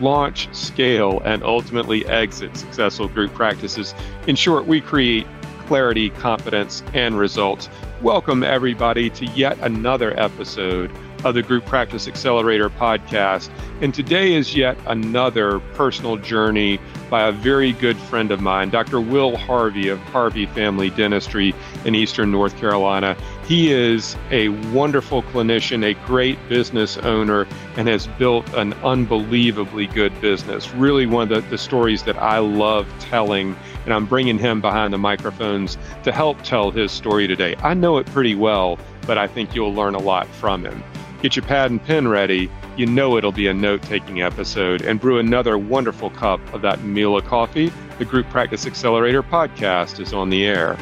[0.00, 3.94] launch, scale, and ultimately exit successful group practices.
[4.26, 5.26] In short, we create
[5.66, 7.68] clarity, confidence, and results.
[8.02, 10.90] Welcome, everybody, to yet another episode
[11.24, 13.50] of the Group Practice Accelerator podcast.
[13.80, 19.00] And today is yet another personal journey by a very good friend of mine, Dr.
[19.00, 21.54] Will Harvey of Harvey Family Dentistry
[21.86, 23.16] in Eastern North Carolina.
[23.46, 30.18] He is a wonderful clinician, a great business owner, and has built an unbelievably good
[30.22, 30.72] business.
[30.72, 34.94] Really, one of the, the stories that I love telling, and I'm bringing him behind
[34.94, 37.54] the microphones to help tell his story today.
[37.56, 40.82] I know it pretty well, but I think you'll learn a lot from him.
[41.20, 42.50] Get your pad and pen ready.
[42.78, 46.82] You know it'll be a note taking episode, and brew another wonderful cup of that
[46.82, 47.70] of coffee.
[47.98, 50.78] The Group Practice Accelerator podcast is on the air.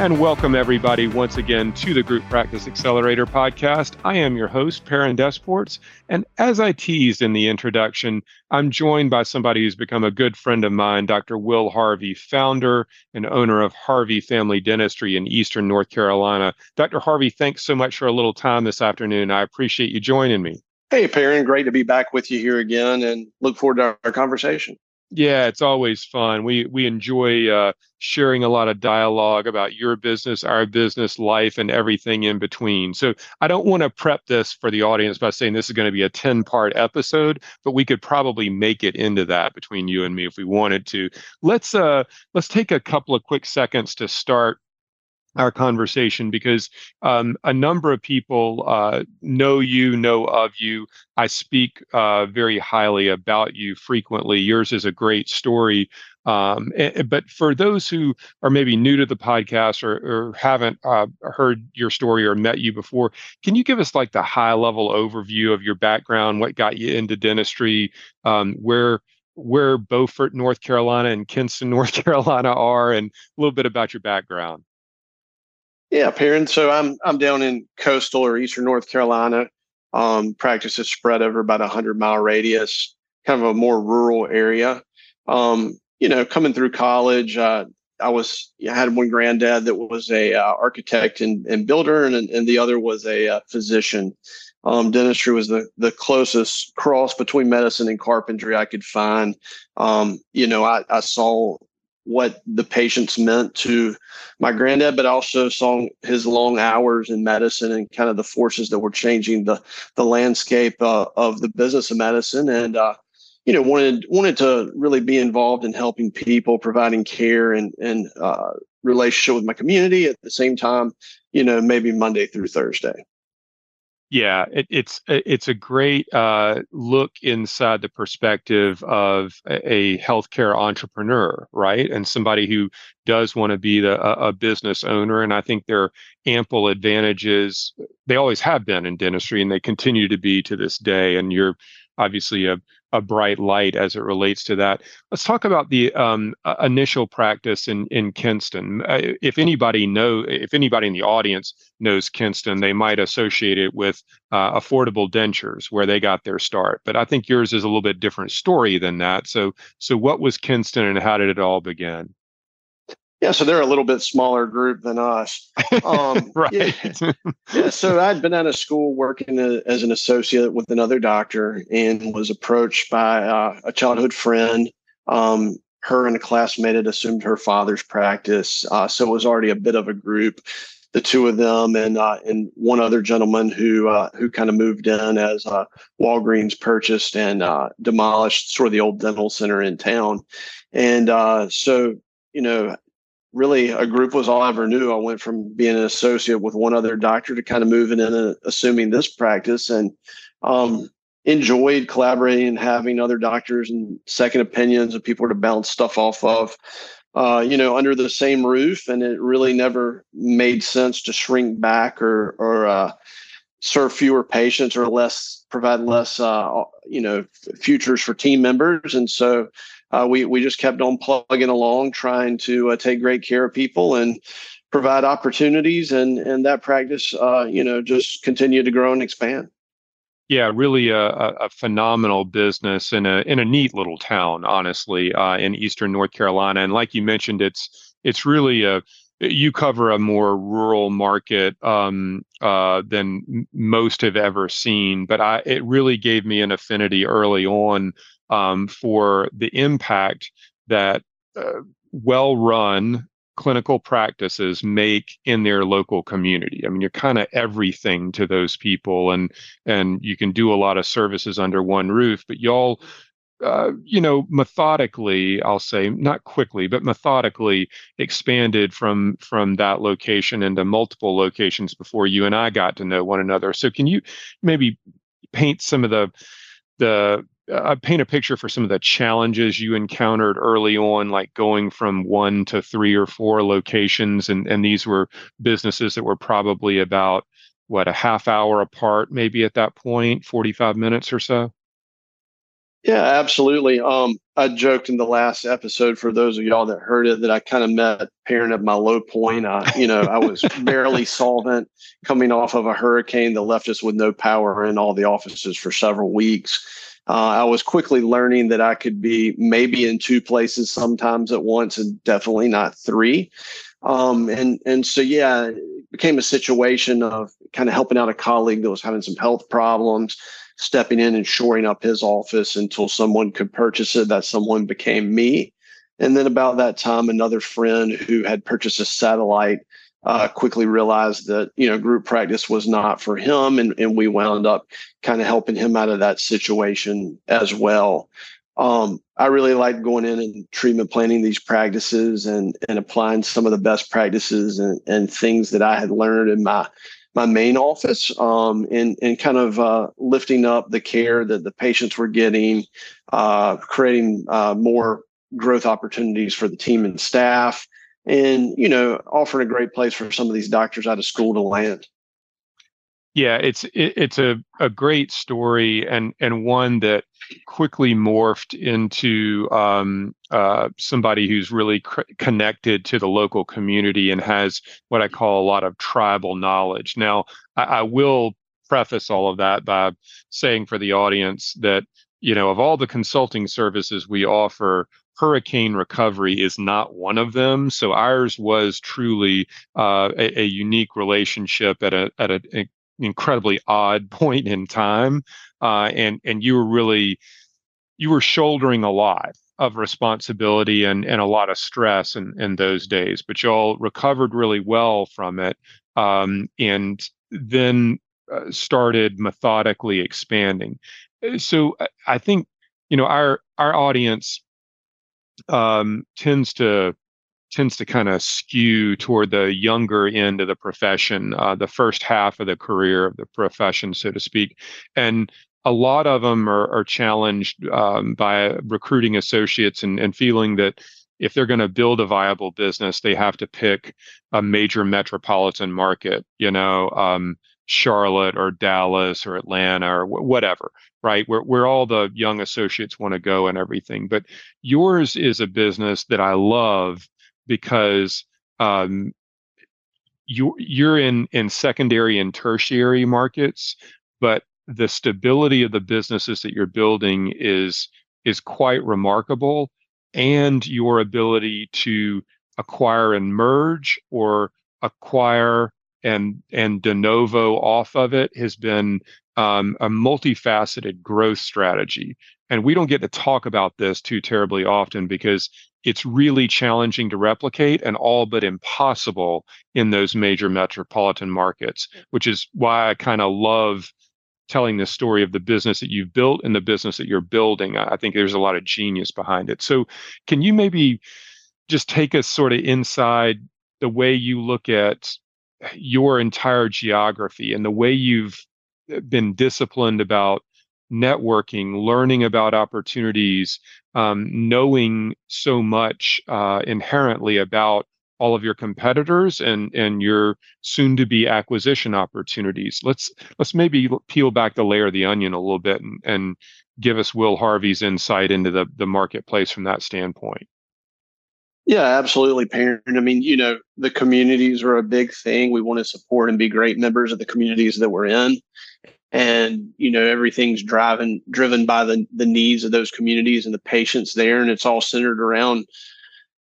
[0.00, 3.96] And welcome, everybody, once again to the Group Practice Accelerator podcast.
[4.02, 5.78] I am your host, Perrin DesPortes.
[6.08, 10.38] And as I teased in the introduction, I'm joined by somebody who's become a good
[10.38, 11.36] friend of mine, Dr.
[11.36, 16.54] Will Harvey, founder and owner of Harvey Family Dentistry in Eastern North Carolina.
[16.76, 16.98] Dr.
[16.98, 19.30] Harvey, thanks so much for a little time this afternoon.
[19.30, 20.62] I appreciate you joining me.
[20.88, 24.12] Hey, Perrin, great to be back with you here again and look forward to our
[24.12, 24.78] conversation.
[25.12, 26.44] Yeah, it's always fun.
[26.44, 31.58] We we enjoy uh, sharing a lot of dialogue about your business, our business, life,
[31.58, 32.94] and everything in between.
[32.94, 35.86] So I don't want to prep this for the audience by saying this is going
[35.88, 39.88] to be a ten part episode, but we could probably make it into that between
[39.88, 41.10] you and me if we wanted to.
[41.42, 42.04] Let's uh
[42.34, 44.58] let's take a couple of quick seconds to start
[45.36, 46.70] our conversation because
[47.02, 50.86] um, a number of people uh, know you, know of you.
[51.16, 54.38] I speak uh, very highly about you frequently.
[54.38, 55.88] Yours is a great story.
[56.26, 56.72] Um,
[57.06, 61.66] but for those who are maybe new to the podcast or, or haven't uh, heard
[61.74, 63.12] your story or met you before,
[63.42, 66.94] can you give us like the high level overview of your background, what got you
[66.94, 67.92] into dentistry,
[68.24, 69.00] um, where
[69.34, 74.00] where Beaufort, North Carolina, and Kinston, North Carolina are, and a little bit about your
[74.00, 74.64] background?
[75.90, 76.52] Yeah, parents.
[76.52, 79.46] So I'm I'm down in coastal or eastern North Carolina.
[79.92, 82.94] Um, practice is spread over about a hundred mile radius,
[83.26, 84.82] kind of a more rural area.
[85.26, 87.64] Um, you know, coming through college, uh,
[88.00, 92.14] I was I had one granddad that was a uh, architect and, and builder, and
[92.14, 94.16] and the other was a uh, physician.
[94.62, 99.36] Um, dentistry was the the closest cross between medicine and carpentry I could find.
[99.76, 101.58] Um, you know, I, I saw
[102.10, 103.94] what the patients meant to
[104.40, 108.68] my granddad, but also saw his long hours in medicine and kind of the forces
[108.68, 109.62] that were changing the
[109.94, 112.94] the landscape uh, of the business of medicine, and uh,
[113.46, 118.08] you know wanted wanted to really be involved in helping people, providing care and and
[118.20, 118.50] uh,
[118.82, 120.90] relationship with my community at the same time.
[121.32, 123.04] You know, maybe Monday through Thursday.
[124.12, 130.56] Yeah, it, it's it's a great uh, look inside the perspective of a, a healthcare
[130.56, 131.88] entrepreneur, right?
[131.88, 132.70] And somebody who
[133.06, 135.22] does want to be the, a, a business owner.
[135.22, 135.92] And I think there are
[136.26, 137.72] ample advantages.
[138.08, 141.14] They always have been in dentistry, and they continue to be to this day.
[141.16, 141.56] And you're
[141.96, 142.56] obviously a
[142.92, 144.82] a bright light as it relates to that.
[145.10, 148.82] Let's talk about the um, initial practice in in Kinston.
[148.82, 153.74] Uh, if anybody know, if anybody in the audience knows Kinston, they might associate it
[153.74, 154.02] with
[154.32, 156.80] uh, affordable dentures, where they got their start.
[156.84, 159.26] But I think yours is a little bit different story than that.
[159.26, 162.14] So, so what was Kinston, and how did it all begin?
[163.20, 165.50] Yeah, so they're a little bit smaller group than us.
[165.84, 166.52] Um, right.
[166.52, 167.12] Yeah.
[167.52, 167.68] yeah.
[167.68, 172.30] So I'd been out of school working as an associate with another doctor and was
[172.30, 174.70] approached by uh, a childhood friend.
[175.06, 178.64] Um, her and a classmate had assumed her father's practice.
[178.70, 180.40] Uh, so it was already a bit of a group.
[180.92, 184.56] The two of them and uh, and one other gentleman who uh, who kind of
[184.56, 185.66] moved in as uh,
[186.00, 190.20] Walgreens purchased and uh, demolished sort of the old dental center in town,
[190.72, 191.08] and
[191.52, 191.94] so
[192.32, 192.74] you know
[193.32, 194.92] really a group was all I ever knew.
[194.92, 198.12] I went from being an associate with one other doctor to kind of moving in
[198.12, 199.92] and assuming this practice and
[200.42, 200.90] um,
[201.24, 206.24] enjoyed collaborating and having other doctors and second opinions and people to bounce stuff off
[206.24, 206.56] of.
[207.12, 211.60] Uh, you know, under the same roof, and it really never made sense to shrink
[211.60, 212.92] back or or uh,
[213.60, 217.24] serve fewer patients or less provide less uh, you know
[217.58, 219.48] futures for team members and so
[219.90, 223.52] uh, we we just kept on plugging along trying to uh, take great care of
[223.52, 224.20] people and
[224.70, 229.48] provide opportunities and and that practice uh, you know just continued to grow and expand.
[230.28, 235.38] Yeah really a, a phenomenal business in a in a neat little town honestly uh,
[235.38, 236.60] in eastern north carolina.
[236.60, 238.82] And like you mentioned it's it's really a
[239.20, 245.42] you cover a more rural market um, uh, than most have ever seen, but I,
[245.44, 247.92] it really gave me an affinity early on
[248.30, 250.32] um, for the impact
[250.68, 251.02] that
[251.36, 251.60] uh,
[251.92, 253.06] well-run
[253.36, 256.62] clinical practices make in their local community.
[256.64, 259.32] I mean, you're kind of everything to those people, and
[259.66, 262.24] and you can do a lot of services under one roof.
[262.28, 262.80] But y'all
[263.42, 267.68] uh, you know, methodically, I'll say not quickly, but methodically
[267.98, 273.02] expanded from from that location into multiple locations before you and I got to know
[273.02, 273.52] one another.
[273.52, 274.02] So, can you
[274.42, 274.78] maybe
[275.32, 276.10] paint some of the
[276.78, 281.32] the uh, paint a picture for some of the challenges you encountered early on, like
[281.34, 285.08] going from one to three or four locations, and and these were
[285.42, 287.26] businesses that were probably about
[287.68, 291.52] what a half hour apart, maybe at that point, forty five minutes or so.
[292.82, 293.78] Yeah, absolutely.
[293.78, 297.30] Um, I joked in the last episode for those of y'all that heard it that
[297.30, 299.44] I kind of met Perrin at my low point.
[299.44, 301.68] I, you know, I was barely solvent
[302.06, 305.58] coming off of a hurricane that left us with no power in all the offices
[305.58, 306.89] for several weeks.
[307.08, 311.42] Uh, I was quickly learning that I could be maybe in two places sometimes at
[311.44, 313.30] once, and definitely not three.
[313.82, 318.14] Um, and and so yeah, it became a situation of kind of helping out a
[318.14, 320.16] colleague that was having some health problems
[320.56, 324.08] stepping in and shoring up his office until someone could purchase it.
[324.08, 325.52] That someone became me.
[325.98, 329.60] And then about that time, another friend who had purchased a satellite
[330.04, 334.08] uh, quickly realized that you know group practice was not for him, and, and we
[334.08, 334.66] wound up
[335.02, 338.08] kind of helping him out of that situation as well.
[338.56, 343.46] Um, I really like going in and treatment planning these practices and and applying some
[343.46, 346.66] of the best practices and, and things that I had learned in my
[347.14, 351.50] my main office um, and, and kind of uh, lifting up the care that the
[351.50, 352.64] patients were getting,
[353.12, 355.02] uh, creating uh, more
[355.36, 357.66] growth opportunities for the team and staff,
[358.10, 361.32] and you know offering a great place for some of these doctors out of school
[361.34, 361.86] to land.
[363.14, 367.04] Yeah, it's it, it's a, a great story and and one that
[367.46, 374.20] quickly morphed into um, uh, somebody who's really cr- connected to the local community and
[374.20, 376.96] has what I call a lot of tribal knowledge.
[376.96, 377.24] Now,
[377.56, 378.32] I, I will
[378.68, 379.92] preface all of that by
[380.30, 381.84] saying for the audience that
[382.20, 384.88] you know of all the consulting services we offer
[385.20, 387.68] hurricane recovery is not one of them.
[387.68, 389.46] So ours was truly
[389.76, 392.68] uh, a, a, unique relationship at a at a, a
[392.98, 395.22] incredibly odd point in time,
[395.60, 397.18] uh, and and you were really
[397.98, 402.56] you were shouldering a lot of responsibility and and a lot of stress in in
[402.56, 403.20] those days.
[403.20, 405.58] But y'all recovered really well from it,
[405.96, 406.98] um, and
[407.30, 407.98] then
[408.32, 410.78] uh, started methodically expanding.
[411.22, 412.48] Uh, so uh, I think
[412.88, 414.42] you know our our audience
[415.48, 416.94] um, tends to
[417.50, 422.02] tends to kind of skew toward the younger end of the profession, uh, the first
[422.02, 424.56] half of the career of the profession, so to speak.
[424.94, 425.32] And
[425.64, 430.80] a lot of them are, are challenged um, by recruiting associates and, and feeling that
[431.18, 433.94] if they're going to build a viable business, they have to pick
[434.32, 440.72] a major metropolitan market, you know, um, Charlotte or Dallas or Atlanta or wh- whatever,
[441.02, 441.28] right?
[441.28, 444.08] Where, where all the young associates want to go and everything.
[444.08, 444.24] But
[444.62, 447.08] yours is a business that I love
[447.46, 448.24] because
[448.58, 449.12] um,
[450.26, 453.76] you you're in in secondary and tertiary markets,
[454.20, 457.88] but the stability of the businesses that you're building is
[458.24, 459.70] is quite remarkable,
[460.14, 462.22] and your ability to
[462.58, 464.52] acquire and merge or
[464.82, 469.00] acquire and and de novo off of it has been
[469.36, 472.16] um, a multifaceted growth strategy.
[472.50, 475.48] And we don't get to talk about this too terribly often because
[475.84, 482.26] it's really challenging to replicate and all but impossible in those major metropolitan markets, which
[482.26, 483.90] is why I kind of love
[484.48, 487.76] telling the story of the business that you've built and the business that you're building.
[487.76, 489.62] I think there's a lot of genius behind it.
[489.62, 489.86] So,
[490.26, 491.00] can you maybe
[491.68, 493.38] just take us sort of inside
[493.80, 495.14] the way you look at
[495.74, 498.44] your entire geography and the way you've
[499.08, 500.42] been disciplined about
[500.92, 503.60] networking, learning about opportunities,
[503.94, 507.86] um, knowing so much uh, inherently about
[508.18, 512.80] all of your competitors and and your soon to be acquisition opportunities.
[512.84, 516.36] Let's let's maybe peel back the layer of the onion a little bit and, and
[516.78, 520.46] give us Will Harvey's insight into the the marketplace from that standpoint.
[521.70, 522.80] Yeah, absolutely, Perrin.
[522.88, 525.52] I mean, you know, the communities are a big thing.
[525.52, 528.40] We want to support and be great members of the communities that we're in.
[529.12, 533.60] And, you know, everything's driving driven by the the needs of those communities and the
[533.60, 534.40] patients there.
[534.40, 535.64] And it's all centered around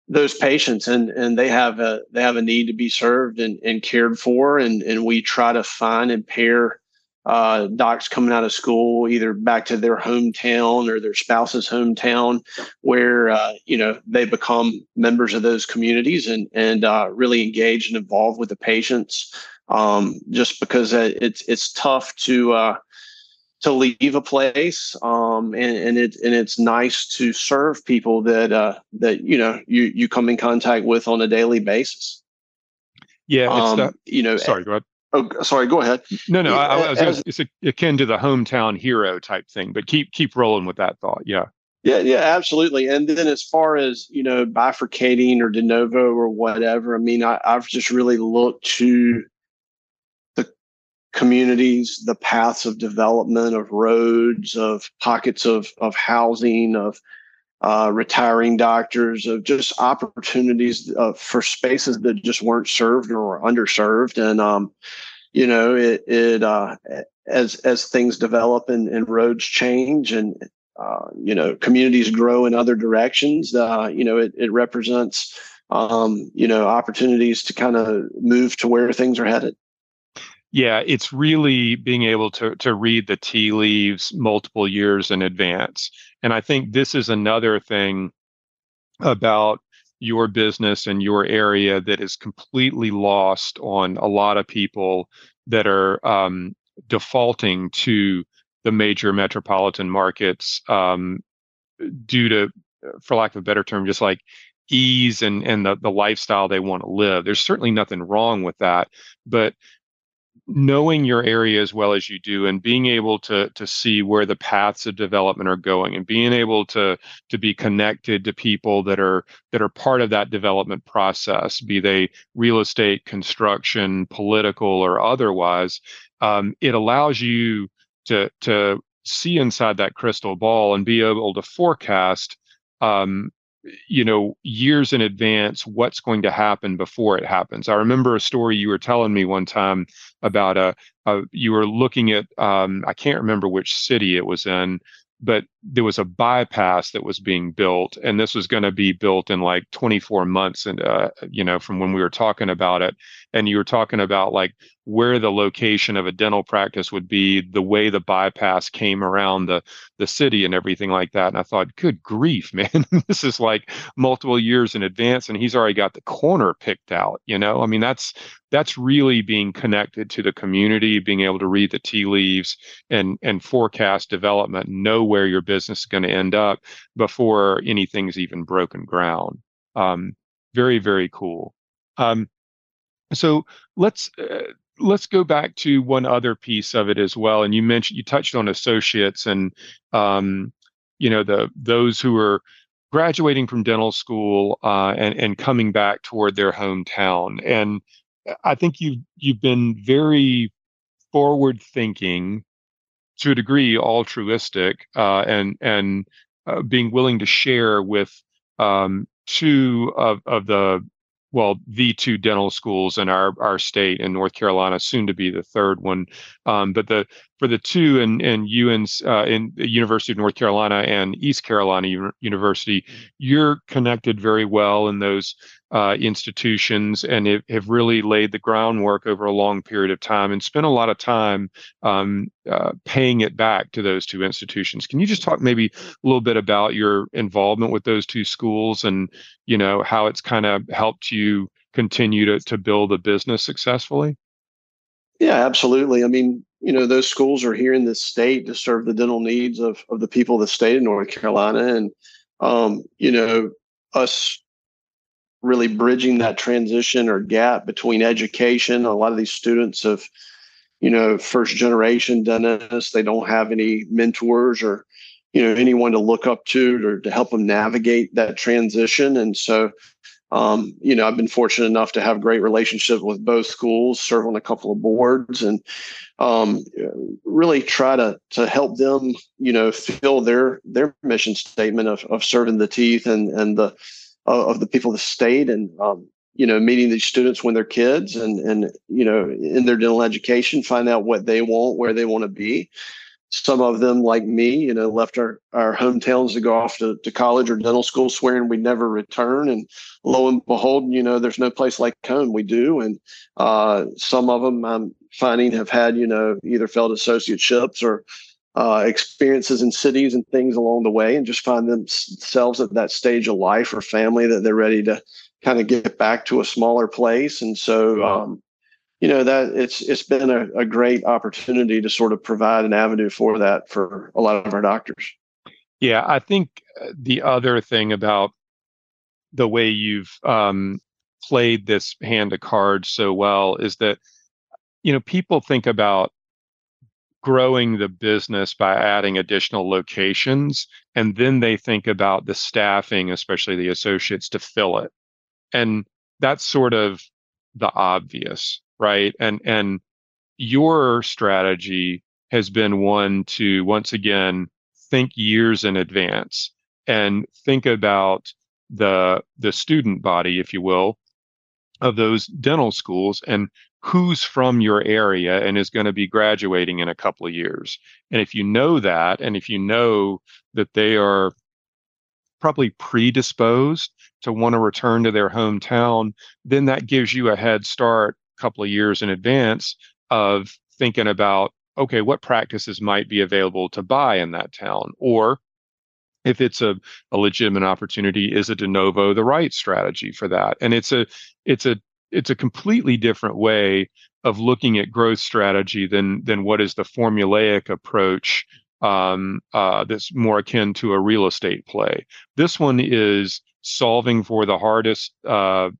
[0.07, 3.59] those patients and and they have a they have a need to be served and,
[3.65, 6.79] and cared for and and we try to find and pair
[7.27, 12.39] uh, docs coming out of school either back to their hometown or their spouse's hometown
[12.81, 17.93] where uh, you know they become members of those communities and and uh, really engaged
[17.93, 19.35] and involved with the patients
[19.67, 22.77] um, just because it's it's tough to uh,
[23.59, 28.53] to leave a place um, and, and it and it's nice to serve people that
[28.53, 32.23] uh, that you know you you come in contact with on a daily basis.
[33.27, 34.83] Yeah um, you know sorry go ahead
[35.17, 35.67] Oh, sorry.
[35.67, 36.01] Go ahead.
[36.29, 36.55] No, no.
[36.55, 40.35] I, I was As, it's akin to the hometown hero type thing, but keep keep
[40.35, 41.23] rolling with that thought.
[41.25, 41.45] Yeah.
[41.83, 42.87] Yeah, yeah, absolutely.
[42.87, 47.23] And then as far as you know, bifurcating or de novo or whatever, I mean,
[47.23, 49.23] I, I've just really looked to
[50.35, 50.51] the
[51.13, 56.99] communities, the paths of development of roads, of pockets of of housing, of
[57.61, 64.21] uh, retiring doctors, of just opportunities uh, for spaces that just weren't served or underserved.
[64.21, 64.71] And, um,
[65.37, 66.77] you know, it, it uh,
[67.27, 70.35] as as things develop and, and roads change and
[70.79, 75.37] uh, you know communities grow in other directions, uh, you know, it, it represents
[75.69, 79.55] um, you know opportunities to kind of move to where things are headed.
[80.51, 85.91] Yeah, it's really being able to to read the tea leaves multiple years in advance.
[86.23, 88.11] And I think this is another thing
[88.99, 89.59] about
[89.99, 95.09] your business and your area that is completely lost on a lot of people
[95.47, 96.55] that are um,
[96.87, 98.23] defaulting to
[98.63, 101.19] the major metropolitan markets um,
[102.05, 102.49] due to,
[103.01, 104.19] for lack of a better term, just like
[104.69, 107.25] ease and and the, the lifestyle they want to live.
[107.25, 108.89] There's certainly nothing wrong with that,
[109.25, 109.53] but
[110.47, 114.25] knowing your area as well as you do and being able to to see where
[114.25, 118.81] the paths of development are going and being able to to be connected to people
[118.81, 124.67] that are that are part of that development process be they real estate construction political
[124.67, 125.81] or otherwise
[126.21, 127.67] um, it allows you
[128.05, 132.37] to to see inside that crystal ball and be able to forecast
[132.79, 133.31] um,
[133.87, 137.67] you know years in advance what's going to happen before it happens.
[137.67, 139.87] I remember a story you were telling me one time
[140.21, 144.45] about a, a you were looking at um, i can't remember which city it was
[144.45, 144.79] in
[145.21, 148.91] but there was a bypass that was being built and this was going to be
[148.91, 152.81] built in like 24 months and uh, you know from when we were talking about
[152.81, 152.95] it.
[153.33, 157.41] And you were talking about like where the location of a dental practice would be
[157.41, 159.61] the way the bypass came around the
[159.97, 161.27] the city and everything like that.
[161.29, 165.55] And i thought good grief man this is like multiple years in advance and he's
[165.55, 167.61] already got the corner picked out you know?
[167.61, 168.13] I mean that's
[168.49, 172.57] that's really being connected to the community being able to read the tea leaves
[172.89, 176.59] and and forecast development know where your business is going to end up
[176.95, 179.39] before anything's even broken ground
[179.75, 180.15] um,
[180.53, 181.53] very very cool
[181.97, 182.29] um,
[183.13, 183.45] so
[183.75, 187.43] let's uh, let's go back to one other piece of it as well.
[187.43, 189.53] And you mentioned you touched on associates and
[189.93, 190.51] um,
[190.99, 192.41] you know the those who are
[192.91, 197.39] graduating from dental school uh, and and coming back toward their hometown.
[197.45, 197.81] And
[198.43, 200.51] I think you you've been very
[201.11, 202.43] forward thinking
[203.19, 206.07] to a degree altruistic uh, and and
[206.45, 208.11] uh, being willing to share with
[208.59, 210.85] um, two of, of the
[211.33, 215.29] well, the two dental schools in our our state in North Carolina, soon to be
[215.29, 216.05] the third one.
[216.45, 217.05] Um, but the
[217.39, 221.43] for the two in in UNC uh, in the University of North Carolina and East
[221.43, 222.85] Carolina U- University,
[223.17, 225.35] you're connected very well in those
[225.71, 230.31] uh, institutions and it, have really laid the groundwork over a long period of time
[230.31, 231.49] and spent a lot of time
[231.83, 234.87] um, uh, paying it back to those two institutions.
[234.87, 238.83] Can you just talk maybe a little bit about your involvement with those two schools
[238.83, 239.09] and
[239.45, 244.17] you know how it's kind of helped you continue to to build a business successfully?
[245.19, 246.03] Yeah, absolutely.
[246.03, 249.19] I mean, you know, those schools are here in this state to serve the dental
[249.19, 251.91] needs of of the people of the state of North Carolina, and
[252.39, 253.51] um, you know,
[253.93, 254.41] us
[255.41, 258.85] really bridging that transition or gap between education.
[258.85, 260.03] A lot of these students have,
[260.79, 262.91] you know, first generation dentists.
[262.91, 264.85] They don't have any mentors or,
[265.33, 269.15] you know, anyone to look up to or to help them navigate that transition.
[269.15, 269.71] And so
[270.31, 274.27] um, you know, I've been fortunate enough to have great relationships with both schools, serve
[274.27, 275.61] on a couple of boards, and
[276.19, 276.65] um,
[277.23, 282.23] really try to to help them, you know, fill their their mission statement of, of
[282.23, 283.73] serving the teeth and and the
[284.27, 286.05] uh, of the people of the state, and um,
[286.35, 290.03] you know, meeting these students when they're kids, and and you know, in their dental
[290.03, 292.69] education, find out what they want, where they want to be,
[293.29, 296.97] some of them like me you know left our, our hometowns to go off to,
[297.03, 299.49] to college or dental school swearing we'd never return.
[299.49, 299.67] And
[300.03, 302.33] lo and behold you know there's no place like home.
[302.33, 302.79] We do.
[302.79, 302.99] And
[303.37, 308.03] uh, some of them i'm finding have had you know either failed associateships or
[308.55, 312.89] uh, experiences in cities and things along the way and just find themselves at that
[312.89, 314.99] stage of life or family that they're ready to
[315.43, 317.39] kind of get back to a smaller place.
[317.39, 318.41] And so um,
[318.99, 322.73] you know that it's it's been a, a great opportunity to sort of provide an
[322.73, 325.13] avenue for that for a lot of our doctors.
[325.79, 328.31] Yeah i think uh, the other thing about
[329.33, 330.79] the way you've um,
[331.23, 333.99] played this hand of cards so well is that
[334.83, 336.11] you know people think about
[337.27, 343.55] growing the business by adding additional locations and then they think about the staffing especially
[343.55, 344.91] the associates to fill it.
[345.53, 345.85] And
[346.19, 347.01] that's sort of
[347.55, 349.13] the obvious right?
[349.19, 349.79] And and
[350.37, 354.47] your strategy has been one to once again
[354.89, 356.51] think years in advance
[356.87, 358.33] and think about
[358.69, 360.97] the the student body, if you will,
[361.81, 363.49] of those dental schools and
[363.81, 367.79] who's from your area and is going to be graduating in a couple of years.
[368.11, 370.21] And if you know that, and if you know
[370.55, 371.31] that they are
[372.41, 373.91] probably predisposed
[374.21, 378.63] to want to return to their hometown, then that gives you a head start couple
[378.63, 379.75] of years in advance
[380.09, 385.39] of thinking about okay what practices might be available to buy in that town or
[386.25, 386.75] if it's a,
[387.11, 391.05] a legitimate opportunity is a de novo the right strategy for that and it's a
[391.45, 391.75] it's a
[392.11, 393.89] it's a completely different way
[394.23, 398.45] of looking at growth strategy than than what is the formulaic approach
[398.81, 402.05] um, uh, that's more akin to a real estate play.
[402.35, 405.71] This one is solving for the hardest uh,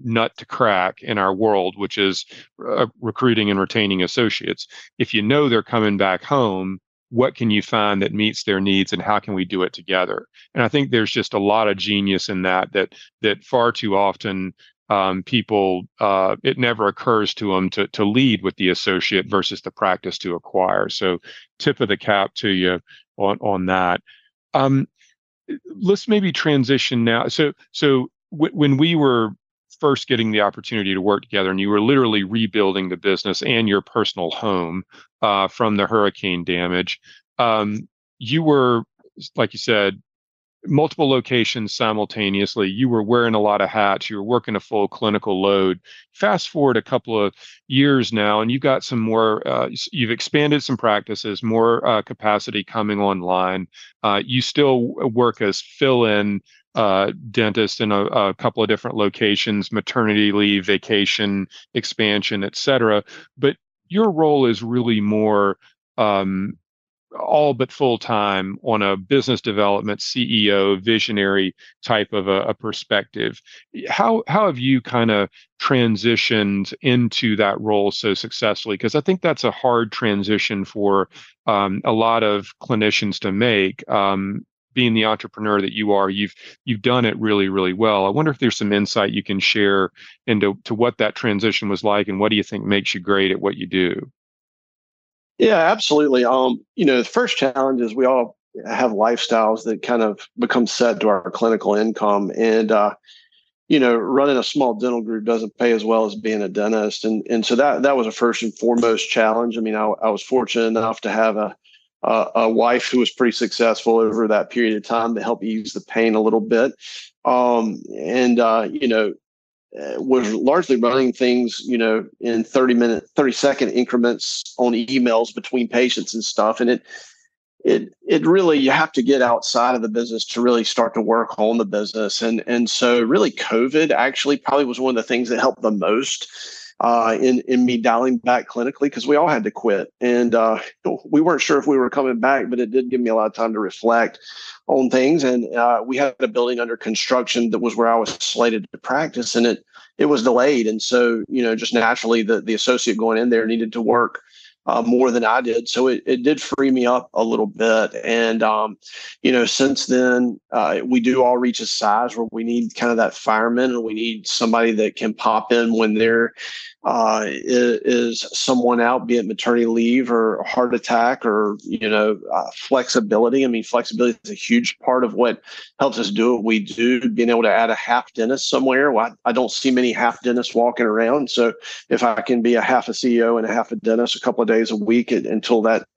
[0.00, 2.26] nut to crack in our world, which is
[2.66, 4.66] uh, recruiting and retaining associates.
[4.98, 6.80] If you know they're coming back home,
[7.10, 10.26] what can you find that meets their needs and how can we do it together?
[10.54, 13.96] And I think there's just a lot of genius in that that that far too
[13.96, 14.54] often
[14.88, 19.62] um, people uh, it never occurs to them to to lead with the associate versus
[19.62, 20.88] the practice to acquire.
[20.88, 21.18] So
[21.58, 22.80] tip of the cap to you
[23.16, 24.00] on on that.
[24.54, 24.88] Um,
[25.80, 27.28] let's maybe transition now.
[27.28, 29.30] So so w- when we were
[29.80, 33.68] first getting the opportunity to work together and you were literally rebuilding the business and
[33.68, 34.84] your personal home
[35.22, 37.00] uh, from the hurricane damage.
[37.38, 38.84] Um, you were
[39.34, 40.00] like you said
[40.68, 42.68] multiple locations simultaneously.
[42.68, 44.10] You were wearing a lot of hats.
[44.10, 45.80] You were working a full clinical load.
[46.12, 47.34] Fast forward a couple of
[47.68, 52.64] years now and you've got some more uh, you've expanded some practices more uh, capacity
[52.64, 53.68] coming online.
[54.02, 56.40] Uh, you still work as fill in
[56.76, 63.02] uh, dentist in a, a, couple of different locations, maternity leave, vacation, expansion, et cetera.
[63.38, 63.56] But
[63.88, 65.56] your role is really more
[65.96, 66.58] um,
[67.18, 73.40] all but full time on a business development CEO visionary type of a, a perspective.
[73.88, 78.74] How how have you kind of transitioned into that role so successfully?
[78.74, 81.08] Because I think that's a hard transition for
[81.46, 83.88] um, a lot of clinicians to make.
[83.88, 84.44] Um,
[84.76, 86.34] being the entrepreneur that you are, you've
[86.64, 88.06] you've done it really, really well.
[88.06, 89.90] I wonder if there's some insight you can share
[90.28, 93.32] into to what that transition was like, and what do you think makes you great
[93.32, 94.12] at what you do?
[95.38, 96.24] Yeah, absolutely.
[96.24, 98.36] Um, you know, the first challenge is we all
[98.66, 102.94] have lifestyles that kind of become set to our clinical income, and uh,
[103.68, 107.04] you know, running a small dental group doesn't pay as well as being a dentist,
[107.04, 109.56] and and so that that was a first and foremost challenge.
[109.56, 111.56] I mean, I, I was fortunate enough to have a
[112.02, 115.72] uh, a wife who was pretty successful over that period of time to help ease
[115.72, 116.72] the pain a little bit.
[117.24, 119.14] Um, and, uh, you know,
[119.78, 125.34] uh, was largely running things, you know, in 30 minute, 30 second increments on emails
[125.34, 126.60] between patients and stuff.
[126.60, 126.82] And it,
[127.64, 131.02] it, it really, you have to get outside of the business to really start to
[131.02, 132.22] work on the business.
[132.22, 135.72] And, and so really COVID actually probably was one of the things that helped the
[135.72, 136.28] most
[136.80, 140.58] uh, in in me dialing back clinically because we all had to quit, and uh,
[141.04, 143.26] we weren't sure if we were coming back, but it did give me a lot
[143.26, 144.18] of time to reflect
[144.66, 145.24] on things.
[145.24, 148.78] And uh, we had a building under construction that was where I was slated to
[148.78, 149.64] practice, and it
[149.96, 153.46] it was delayed, and so you know just naturally the the associate going in there
[153.46, 154.22] needed to work
[154.66, 155.68] uh, more than I did.
[155.68, 157.94] So it, it did free me up a little bit.
[158.04, 158.76] And, um,
[159.22, 162.90] you know, since then, uh, we do all reach a size where we need kind
[162.90, 166.34] of that fireman and we need somebody that can pop in when there
[166.86, 172.16] uh, is, is, someone out, be it maternity leave or heart attack or, you know,
[172.32, 173.44] uh, flexibility.
[173.44, 175.42] I mean, flexibility is a huge part of what
[175.80, 177.08] helps us do what we do.
[177.08, 178.92] Being able to add a half dentist somewhere.
[178.92, 181.28] Well, I, I don't see many half dentists walking around.
[181.28, 181.54] So
[181.88, 184.42] if I can be a half a CEO and a half a dentist a couple
[184.42, 185.88] of days a week until that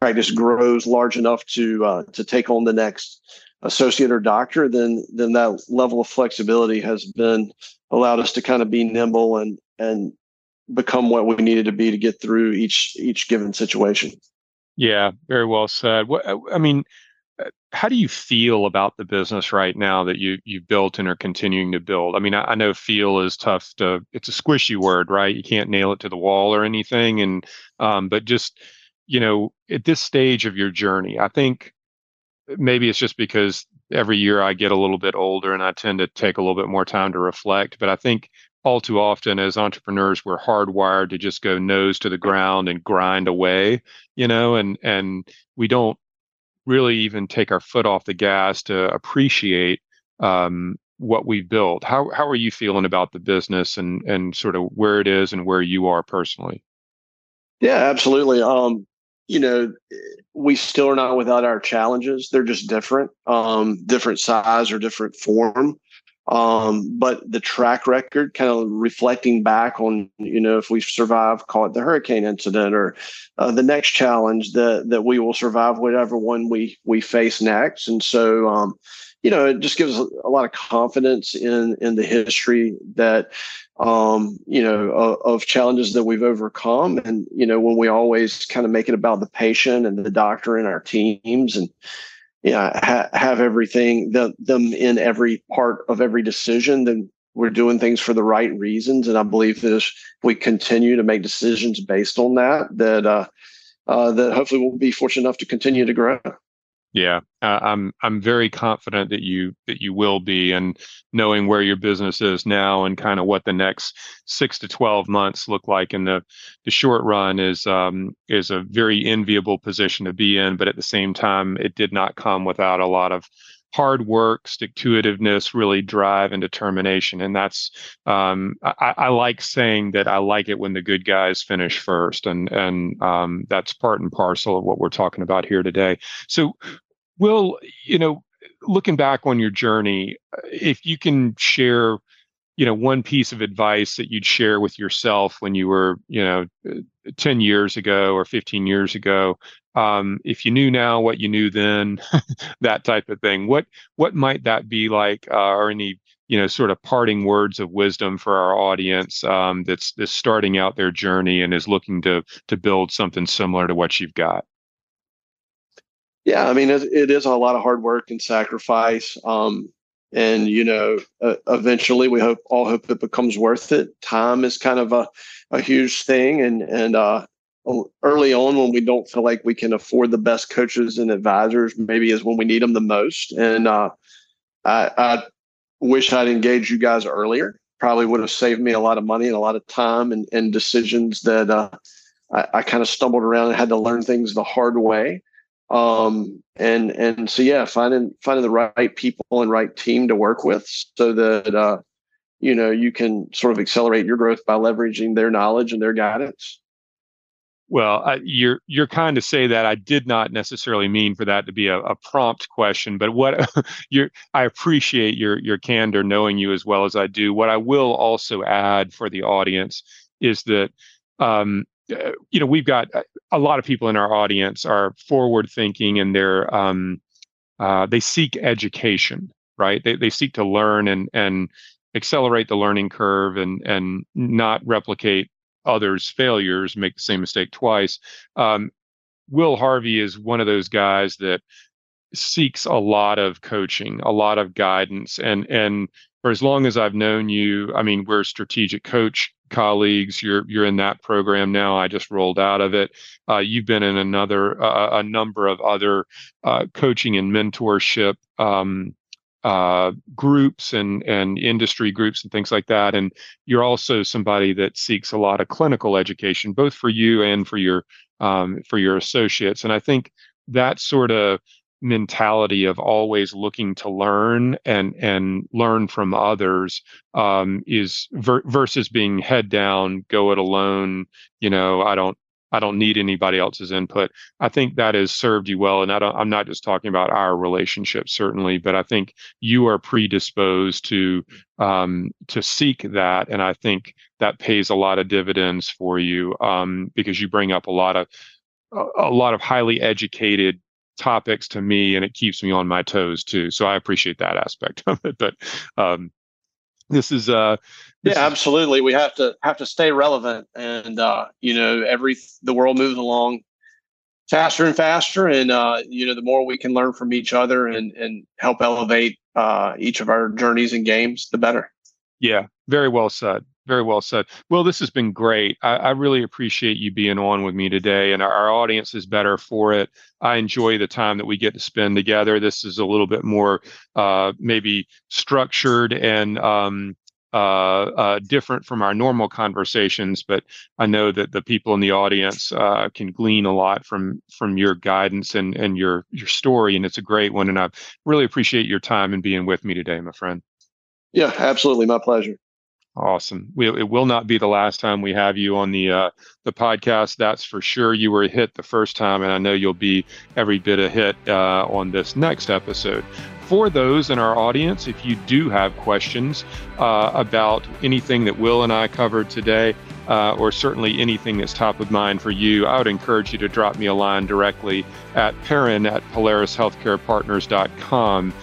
[0.00, 3.20] practice grows large enough to uh, to take on the next
[3.62, 7.50] associate or doctor, then then that level of flexibility has been
[7.90, 10.12] allowed us to kind of be nimble and and
[10.72, 14.12] become what we needed to be to get through each each given situation.
[14.76, 16.08] Yeah, very well said.
[16.08, 16.84] What I mean,
[17.72, 21.16] how do you feel about the business right now that you you built and are
[21.16, 22.16] continuing to build?
[22.16, 25.34] I mean, I, I, know feel is tough to it's a squishy word, right?
[25.34, 27.46] You can't nail it to the wall or anything, and
[27.78, 28.60] um, but just
[29.06, 31.72] you know, at this stage of your journey, I think
[32.56, 35.98] maybe it's just because every year I get a little bit older and I tend
[36.00, 37.78] to take a little bit more time to reflect.
[37.78, 38.30] But I think
[38.64, 42.82] all too often as entrepreneurs, we're hardwired to just go nose to the ground and
[42.82, 43.82] grind away,
[44.16, 45.98] you know, and and we don't
[46.66, 49.80] really even take our foot off the gas to appreciate
[50.20, 51.84] um, what we've built.
[51.84, 55.32] How how are you feeling about the business and and sort of where it is
[55.32, 56.62] and where you are personally?
[57.60, 58.42] Yeah, absolutely.
[58.42, 58.86] Um,
[59.28, 59.72] you know,
[60.34, 62.28] we still are not without our challenges.
[62.30, 65.78] They're just different, um, different size or different form.
[66.28, 71.46] Um, but the track record, kind of reflecting back on, you know, if we survive,
[71.46, 72.96] call it the hurricane incident or
[73.38, 77.88] uh, the next challenge, that that we will survive whatever one we we face next.
[77.88, 78.74] And so, um,
[79.22, 83.32] you know, it just gives a lot of confidence in in the history that,
[83.80, 86.98] um, you know, of, of challenges that we've overcome.
[87.06, 90.10] And you know, when we always kind of make it about the patient and the
[90.10, 91.70] doctor and our teams and
[92.42, 97.78] yeah, ha- have everything the, them in every part of every decision, then we're doing
[97.78, 99.08] things for the right reasons.
[99.08, 103.26] And I believe that if we continue to make decisions based on that, that uh,
[103.86, 106.20] uh, that hopefully we'll be fortunate enough to continue to grow.
[106.94, 110.76] Yeah, uh, I'm I'm very confident that you that you will be, and
[111.12, 115.06] knowing where your business is now and kind of what the next six to twelve
[115.06, 116.24] months look like in the
[116.64, 120.56] the short run is um, is a very enviable position to be in.
[120.56, 123.24] But at the same time, it did not come without a lot of
[123.74, 127.20] hard work, stick to itiveness, really drive and determination.
[127.20, 127.70] And that's
[128.06, 132.26] um, I, I, like saying that I like it when the good guys finish first,
[132.26, 135.98] and and um, that's part and parcel of what we're talking about here today.
[136.28, 136.56] So,
[137.18, 138.24] Will, you know,
[138.62, 141.98] looking back on your journey, if you can share
[142.58, 146.22] you know one piece of advice that you'd share with yourself when you were you
[146.22, 146.44] know
[147.16, 149.38] 10 years ago or 15 years ago
[149.76, 152.00] um, if you knew now what you knew then
[152.60, 156.48] that type of thing what what might that be like uh, or any you know
[156.48, 160.90] sort of parting words of wisdom for our audience um, that's that's starting out their
[160.90, 164.44] journey and is looking to to build something similar to what you've got?
[166.24, 169.72] Yeah i mean it, it is a lot of hard work and sacrifice um,
[170.12, 174.00] and you know uh, eventually we hope all hope it becomes worth it.
[174.00, 175.08] Time is kind of a,
[175.50, 176.40] a huge thing.
[176.40, 177.26] And and uh,
[178.02, 181.78] early on when we don't feel like we can afford the best coaches and advisors
[181.78, 183.32] maybe is when we need them the most.
[183.32, 183.90] And uh,
[184.64, 185.22] I, I
[185.80, 187.60] wish i'd engaged you guys earlier.
[187.78, 190.26] Probably would have saved me a lot of money and a lot of time and,
[190.32, 191.70] and decisions that uh,
[192.32, 195.22] I, I kind of stumbled around and had to learn things the hard way
[195.70, 200.44] um, and and so yeah finding finding the right people and right team to work
[200.44, 200.64] with
[200.96, 201.78] so that uh,
[202.40, 205.92] you know you can sort of accelerate your growth by leveraging their knowledge and their
[205.92, 206.60] guidance.
[207.68, 209.66] Well uh, you're you're kind to say that.
[209.66, 213.50] I did not necessarily mean for that to be a, a prompt question but what
[213.90, 217.34] you i appreciate your your candor knowing you as well as i do.
[217.34, 219.82] What i will also add for the audience
[220.20, 220.70] is that
[221.18, 224.94] um, uh, you know, we've got uh, a lot of people in our audience are
[225.06, 227.00] forward thinking and they're um,
[227.58, 229.82] uh, they seek education, right?
[229.84, 231.50] They they seek to learn and and
[231.94, 235.30] accelerate the learning curve and and not replicate
[235.64, 237.98] others' failures, make the same mistake twice.
[238.36, 238.70] Um,
[239.30, 241.40] Will Harvey is one of those guys that
[242.14, 245.88] seeks a lot of coaching, a lot of guidance, and and
[246.22, 250.22] for as long as I've known you, I mean, we're a strategic coach colleagues.
[250.22, 251.76] You're you're in that program now.
[251.76, 252.90] I just rolled out of it.
[253.28, 256.06] Uh, you've been in another uh, a number of other
[256.44, 258.94] uh, coaching and mentorship um,
[259.44, 262.94] uh, groups and and industry groups and things like that.
[262.94, 263.12] And
[263.46, 267.56] you're also somebody that seeks a lot of clinical education, both for you and for
[267.56, 267.84] your
[268.20, 269.64] um, for your associates.
[269.64, 270.12] And I think
[270.48, 271.40] that sort of
[271.80, 276.82] mentality of always looking to learn and and learn from others
[277.14, 281.06] um, is ver- versus being head down, go it alone.
[281.40, 282.16] You know, I don't
[282.50, 284.10] I don't need anybody else's input.
[284.40, 285.82] I think that has served you well.
[285.82, 289.66] And I don't, I'm not just talking about our relationship, certainly, but I think you
[289.66, 291.24] are predisposed to
[291.58, 296.34] um, to seek that, and I think that pays a lot of dividends for you
[296.40, 298.06] um, because you bring up a lot of
[298.72, 300.60] a lot of highly educated
[300.98, 304.36] topics to me and it keeps me on my toes too so i appreciate that
[304.36, 305.34] aspect of it but
[305.76, 306.10] um,
[306.90, 307.56] this is uh
[308.02, 312.16] this yeah absolutely we have to have to stay relevant and uh you know every
[312.42, 313.40] the world moves along
[314.30, 317.66] faster and faster and uh you know the more we can learn from each other
[317.66, 321.70] and and help elevate uh each of our journeys and games the better.
[322.20, 324.26] Yeah very well said very well said.
[324.50, 325.56] Well, this has been great.
[325.62, 329.06] I, I, really appreciate you being on with me today, and our, our, audience is
[329.06, 329.90] better for it.
[330.20, 332.40] I enjoy the time that we get to spend together.
[332.40, 333.60] This is a little bit more
[333.94, 336.96] uh, maybe structured and um,
[337.32, 340.44] uh, uh, different from our normal conversations, but
[340.78, 344.56] I know that the people in the audience uh, can glean a lot from from
[344.56, 347.50] your guidance and and your your story, and it's a great one.
[347.50, 347.68] And I
[348.06, 350.42] really appreciate your time and being with me today, my friend.
[351.12, 352.38] Yeah, absolutely, my pleasure.
[352.98, 353.52] Awesome.
[353.54, 356.10] We, it will not be the last time we have you on the uh,
[356.44, 357.16] the podcast.
[357.16, 357.94] That's for sure.
[357.94, 360.04] You were a hit the first time, and I know you'll be
[360.36, 363.04] every bit a hit uh, on this next episode.
[363.42, 366.44] For those in our audience, if you do have questions
[366.78, 369.74] uh, about anything that Will and I covered today,
[370.08, 373.48] uh, or certainly anything that's top of mind for you, I would encourage you to
[373.48, 374.84] drop me a line directly
[375.14, 378.34] at Perrin at PolarisHealthcarePartners.com.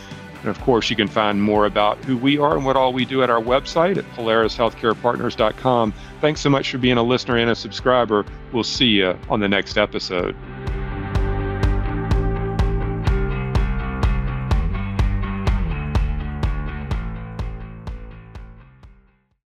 [0.45, 3.03] And of course, you can find more about who we are and what all we
[3.03, 5.91] do at our website at polarishealthcarepartners.com.
[6.21, 8.23] Thanks so much for being a listener and a subscriber.
[8.53, 10.35] We'll see you on the next episode.